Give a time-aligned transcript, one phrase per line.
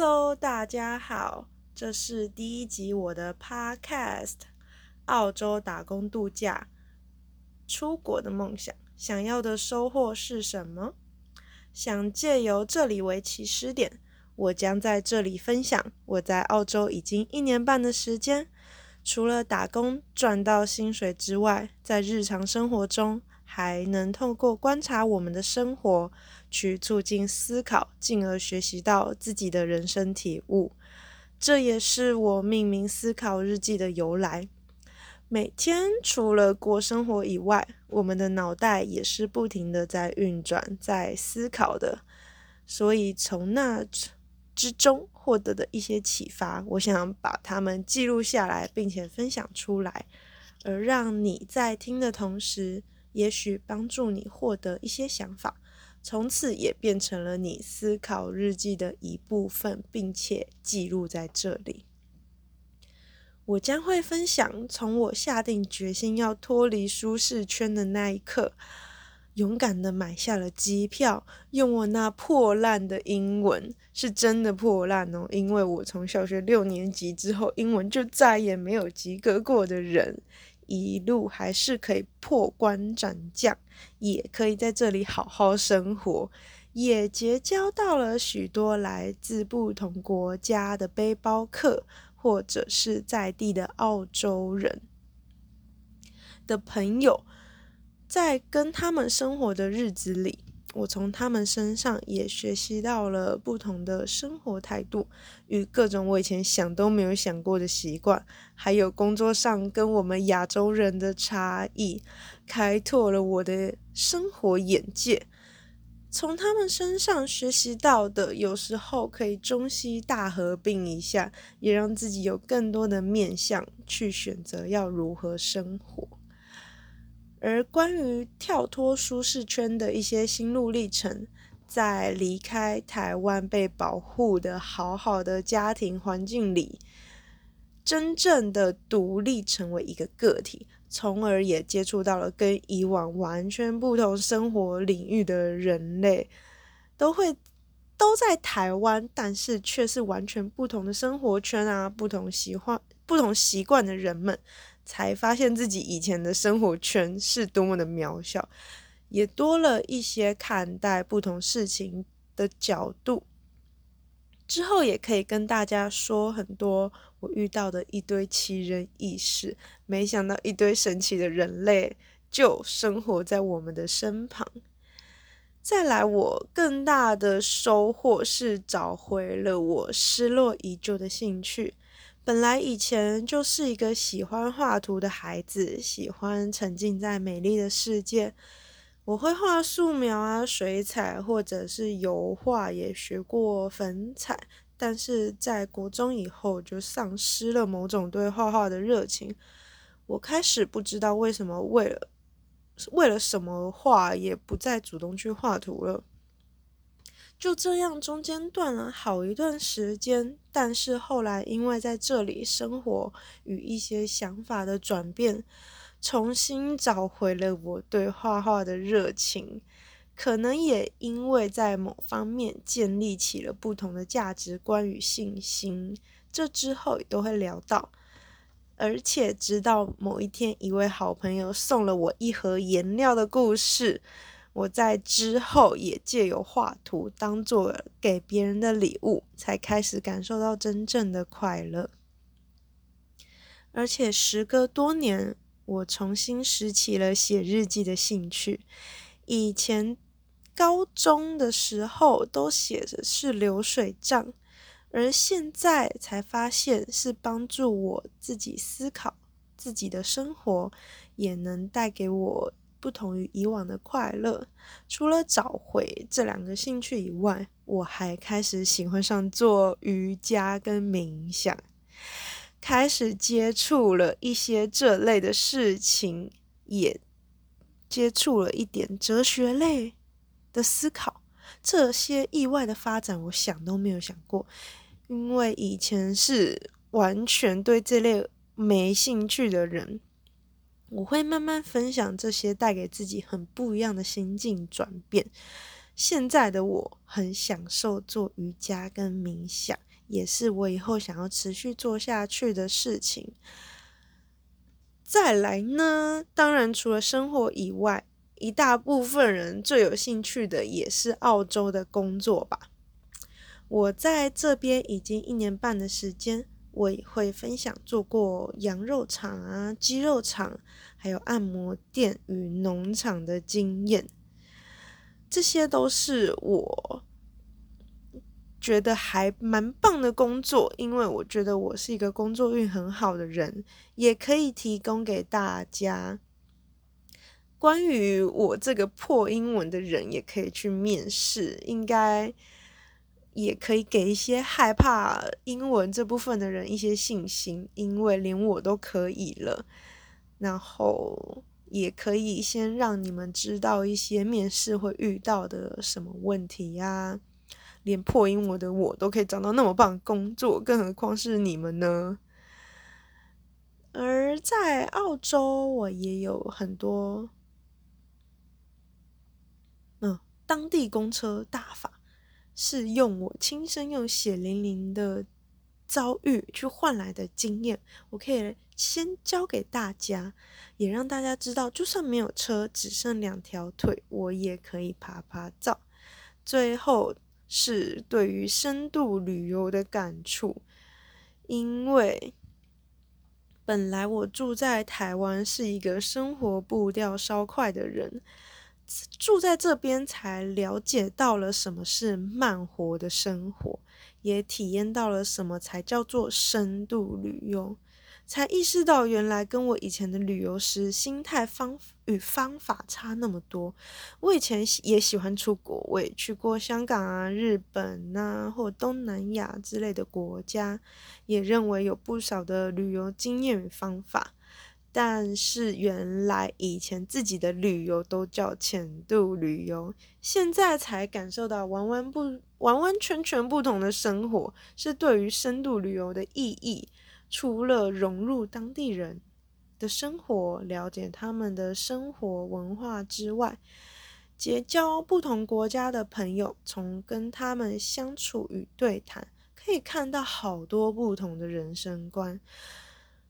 [0.00, 4.36] Hello，大家好，这是第一集我的 Podcast，
[5.06, 6.68] 澳洲打工度假，
[7.66, 10.94] 出国的梦想，想要的收获是什么？
[11.72, 13.98] 想借由这里为起始点，
[14.36, 18.48] 我将在这里分享我在澳洲已经一年半的时间，
[19.02, 26.12] 除了打工赚到薪水之外，在日常生活中还能透过观察我们的生活。
[26.50, 30.72] 去促进思考，进而学习到自己的人生体悟。
[31.38, 34.48] 这也是我命名思考日记的由来。
[35.28, 42.00] 每天除了过生活以外，我们的脑袋也是不停的在运转，在思考的。
[42.66, 43.84] 所以从那
[44.54, 50.06] 之中获得的一些启发，我想把它们记录下来，并且分享出来，
[50.64, 52.82] 而让你在听的同时，
[53.18, 55.60] 也许帮助你获得一些想法。
[56.00, 61.84] 从此也变成了你思考日记的一部分，并且记录在这里。
[63.44, 68.52] 我将会分享从我下定决心要脱离舒适圈的那一刻，
[69.34, 80.22] 勇敢的买下了机票，用我那破烂的英文，是真的破烂哦，因为我从小学六年级之后，英文就再也没有及格过的人。
[80.68, 83.56] 一路还是可以破关斩将，
[83.98, 86.30] 也可以在这里好好生活，
[86.74, 94.82] 也结交到了许多来自不同国家的背包客，或者是在地的澳洲人
[96.46, 97.24] 的朋友，
[98.06, 100.38] 在跟他们生活的日子里。
[100.74, 105.06] 我从他们身上也学习到了不同的生活态度，
[105.46, 112.02] 与各种我以前想都没有想过的习惯，还有工作上跟我们亚洲人的差异，
[112.46, 115.26] 开拓了我的生活眼界。
[116.10, 126.17] 从他们身上学习到的，有时候可以中西大合并一下，也让自己有更多的面向去选择要如何生活。
[127.40, 131.26] 而关于跳脱舒适圈的一些心路历程，
[131.66, 136.78] 在离开台湾被保护的好好的家庭环境里，
[137.84, 146.28] 真正的独立成为一个个体，从而也接触到了跟以往完全不同生活领域的人类，
[146.96, 147.36] 都会
[147.96, 154.38] 都在台湾，但是却是完全不同的生活圈啊，不同喜欢、不同习惯的人们。
[154.88, 158.48] 才发现自己以前的生活圈是多么的渺小，
[159.10, 163.22] 也多了一些看待不同事情的角度。
[164.46, 166.90] 之后也可以跟大家说很多
[167.20, 169.54] 我遇到的一堆奇人异事，
[169.84, 171.94] 没想到一堆神奇的人类
[172.30, 174.48] 就生活在我们的身旁。
[175.60, 181.74] 再来，我更大的收获是找回了我失落已久的兴趣。
[182.28, 188.34] 本来以前就是一个喜欢画图的孩子，喜欢沉浸在美丽的世界。
[189.06, 194.38] 我会画素描啊、水彩或者是油画，也学过粉彩。
[194.76, 199.34] 但是在国中以后，就丧失了某种对画画的热情。
[200.04, 202.08] 我开始不知道为什么，为了
[202.92, 206.04] 为了什么画，也不再主动去画图了。
[207.38, 210.36] 就这样，中间断了好一段时间。
[210.50, 213.12] 但是后来，因为在这里生活
[213.44, 215.44] 与一些想法的转变，
[216.00, 219.60] 重新找回了我对画画的热情。
[220.16, 225.96] 可能也因为在某方面建立起了不同的价值观与信心。
[226.32, 227.92] 这之后也都会聊到。
[228.76, 234.02] 而且直到某一天，一位好朋友送了我一盒颜料的故事。
[234.58, 241.90] 我在之后也借由画图当做给别人的礼物，才开始感受到真正的快乐。
[243.70, 248.60] 而且时隔多年，我重新拾起了写日记的兴趣。
[249.26, 249.96] 以前
[250.56, 254.32] 高中的时候都写的是流水账，
[254.90, 259.14] 而现在才发现是帮助我自己思考
[259.56, 260.72] 自己的生活，
[261.14, 262.52] 也能带给我。
[262.80, 264.46] 不同于以往的快乐，
[264.88, 271.56] 除了找回这两个兴趣以外，我还开始喜欢上做瑜伽跟冥想，
[272.60, 276.30] 开始接触了一些这类的事情，
[276.66, 277.00] 也
[277.88, 279.94] 接触了一点哲学类
[280.52, 281.22] 的思考。
[281.62, 284.46] 这些意外的发展，我想都没有想过，
[285.08, 290.00] 因为以前是完全对这类没兴趣的人。
[290.90, 295.26] 我会慢慢分享这些带给自己很不一样的心境转变。
[295.94, 299.76] 现在的我很享受做瑜伽跟冥想，
[300.06, 303.34] 也是我以后想要持续做下去的事情。
[305.02, 308.06] 再来呢，当然除了生活以外，
[308.36, 312.70] 一大部分人最有兴趣的也是澳洲的工作吧。
[313.68, 316.46] 我在这边已经一年半的时间，
[316.78, 320.58] 我也会分享做过羊肉厂啊、鸡肉厂，
[320.96, 324.06] 还有按摩店与农场的经验。
[325.28, 327.02] 这些都是我。
[328.60, 333.64] 觉得还蛮棒的工作，因为我觉得我是一个工作运很好的人，
[333.94, 336.18] 也可以提供给大家。
[337.56, 342.34] 关于我这个破英文的人，也可以去面试，应该
[343.40, 349.64] 也可以给一些害怕英文这部分的人一些信心，因为连我都可以了。
[350.38, 357.20] 然后也可以先让你们知道一些面试会遇到的什么问题呀。
[357.84, 362.18] 连破英文的我都可以找到那么棒工作，更何况是你们呢？
[363.92, 367.30] 而在澳洲，我也有很多，
[370.00, 371.97] 嗯，当地公车大法
[372.58, 375.24] 是用我亲身用血淋淋的
[375.86, 377.78] 遭遇去换来的经验，
[378.10, 380.34] 我可以先教给大家，
[380.78, 385.80] 也让大家知道，就算没有车，只剩两条腿，我也可以爬爬照。
[386.44, 387.14] 最后。
[387.50, 390.60] 是对于深度旅游的感触，
[391.46, 392.34] 因为
[393.64, 398.20] 本来我住在台湾是一个生活步调稍快的人，
[399.18, 403.78] 住在这边才了解到了什么是慢活的生活，
[404.22, 407.76] 也体验到了什么才叫做深度旅游。
[408.26, 413.74] 才意识到，原来跟我以前的旅游时心态方与方法差那么多。
[414.20, 420.78] 我以前也喜欢出国，我也去过香港啊、日本啊，或东南亚之类的国家，
[421.24, 424.34] 也认为有不少的旅游经验与方法。
[424.90, 436.88] 但是原来以前自己的旅游都叫浅度旅游，现在才感受到完完不完完全全不同的生活是对于深度旅游的意义。
[437.30, 439.20] 除了融入当地人
[439.78, 443.58] 的生活，了解他们的生活文化之外，
[444.36, 452.40] 结交不同国家的朋友，从跟他们相处与对谈，可以看到好多不同的人生观、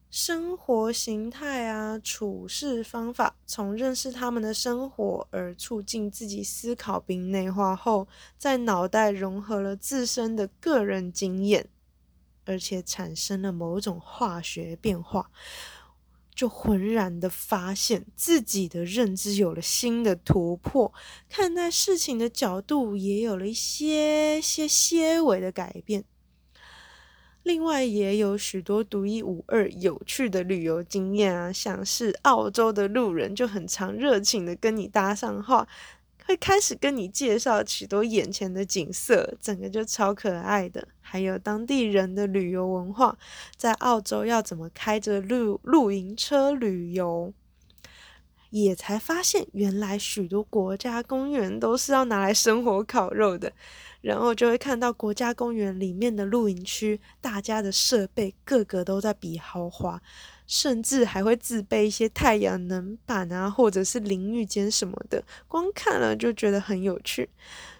[0.09, 3.35] 生活形态啊、处事方法。
[3.45, 8.07] 从认识他们的生活而促进自己思考并内化后，
[8.37, 11.69] 在脑袋融合了自身的个人经验。
[12.45, 15.29] 而且产生了某种化学变化，
[16.33, 20.91] 就浑然的发现自己的认知有了新的突破，
[21.29, 26.05] 看待事情的角度也有了一些些些微的改变。
[27.43, 35.67] 另外，也有许多独一无二、有趣的旅游经验啊，像是澳洲的路人就很常热情的跟你搭上话。
[36.25, 40.87] 会开始跟你介绍许多眼前的景色，整个就超可爱的。
[41.01, 43.17] 还有当地人的旅游文化，
[43.55, 47.33] 在澳洲要怎么开着露露营车旅游，
[48.49, 53.51] 也才发现原来许多国家公园都是要拿来生火烤肉的。
[54.01, 60.01] 然后就会看到国家公园里面的露营区，大家的设备个个都在比豪华。
[60.47, 67.29] 甚至还会自备一些太阳能板啊，或者是淋浴间什么的，光看了就觉得很有趣。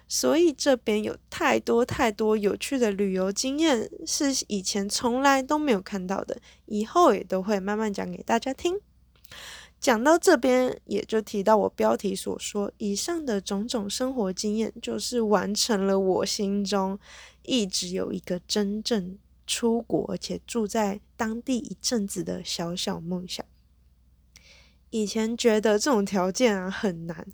[0.06, 8.78] 所以这边有太多太多有趣的旅游经验，是以前从来都没有看到的，以后也都会慢慢讲给大家听。
[9.80, 16.98] 讲到这边，也就提到我标题所说，以上的种种生活经验，就是完成了我心中
[17.42, 19.18] 一直有一个真正。
[19.46, 23.44] 出国，而且住在当地一阵子的小小梦想。
[24.90, 27.26] 以前觉得这种条件啊很难，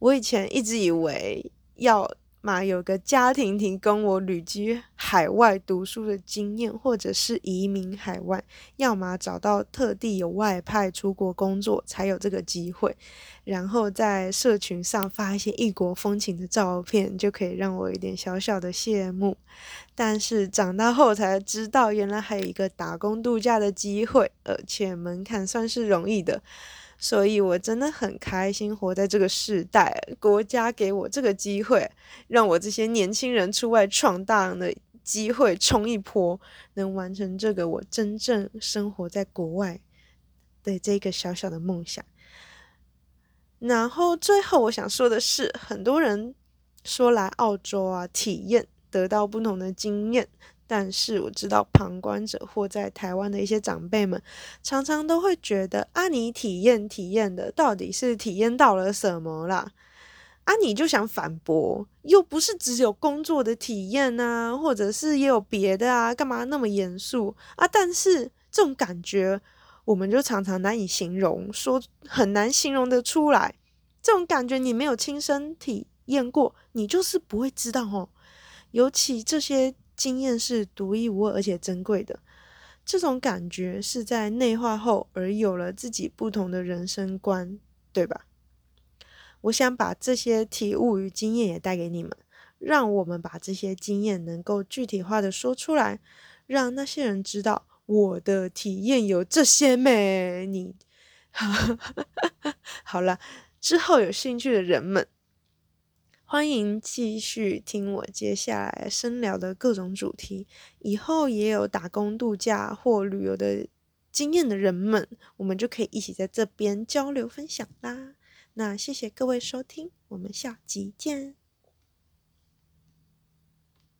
[0.00, 2.10] 我以前一直以为要。
[2.44, 8.44] 嘛，有个家庭提供我旅居海外读书的经验，或者是移民海外，
[8.76, 12.94] 要么找到特地有外派出国工作才有这个机会，
[13.44, 19.38] 然后在社群上发一些异国风情的照片，就可以让我有点小小的羡慕。
[19.94, 26.42] 但是长大后才知道，原来还有一个打工度假的机会，而且门槛算是容易的。
[26.98, 31.90] 所以，我真的很开心活在这个时代，国家给我这个机会，
[32.28, 36.40] 让我这些年轻人出外闯荡的机会冲一波，
[36.74, 39.80] 能完成这个我真正生活在国外
[40.62, 42.04] 的这个小小的梦想。
[43.58, 46.34] 然后，最后我想说的是，很多人
[46.84, 50.28] 说来澳洲啊，体验得到不同的经验，
[50.66, 54.20] 但是我知道旁观者或在台湾的一些长辈们，
[54.62, 59.72] 常常都会觉得啊，你体验体验的到底是体验到了什么啦？
[60.44, 67.68] 啊，你就想反驳，又不是只有工作的体验啊，或者是也有别的啊，干嘛那么严肃啊？
[67.68, 69.40] 但是这种感觉，
[69.84, 73.54] 我们就常常难以形容，说很难形容的出来。
[74.02, 78.08] 这种感觉你没有亲身体验过，你就是不会知道哦。
[78.70, 79.74] 尤其这些。
[79.96, 82.20] 经验是独一无二而且珍贵的，
[82.84, 87.58] 这种感觉是在内化后而有了自己不同的人生观，
[87.92, 88.26] 对吧？
[89.42, 92.10] 我想把这些体悟与经验也带给你们，
[92.58, 96.00] 让我们把这些经验能够具体化的说出来，
[96.46, 100.46] 让那些人知道我的体验有这些美。
[100.46, 100.74] 你
[102.84, 103.18] 好了，
[103.60, 105.06] 之后有兴趣的人们。
[106.34, 110.48] 欢迎继续听我接下来深聊的各种主题。
[110.80, 113.68] 以后也有打工度假或旅游的
[114.10, 118.16] 经验的人们，我们就可以一起在这边交流分享啦。
[118.54, 121.36] 那谢谢各位收听，我们下集见。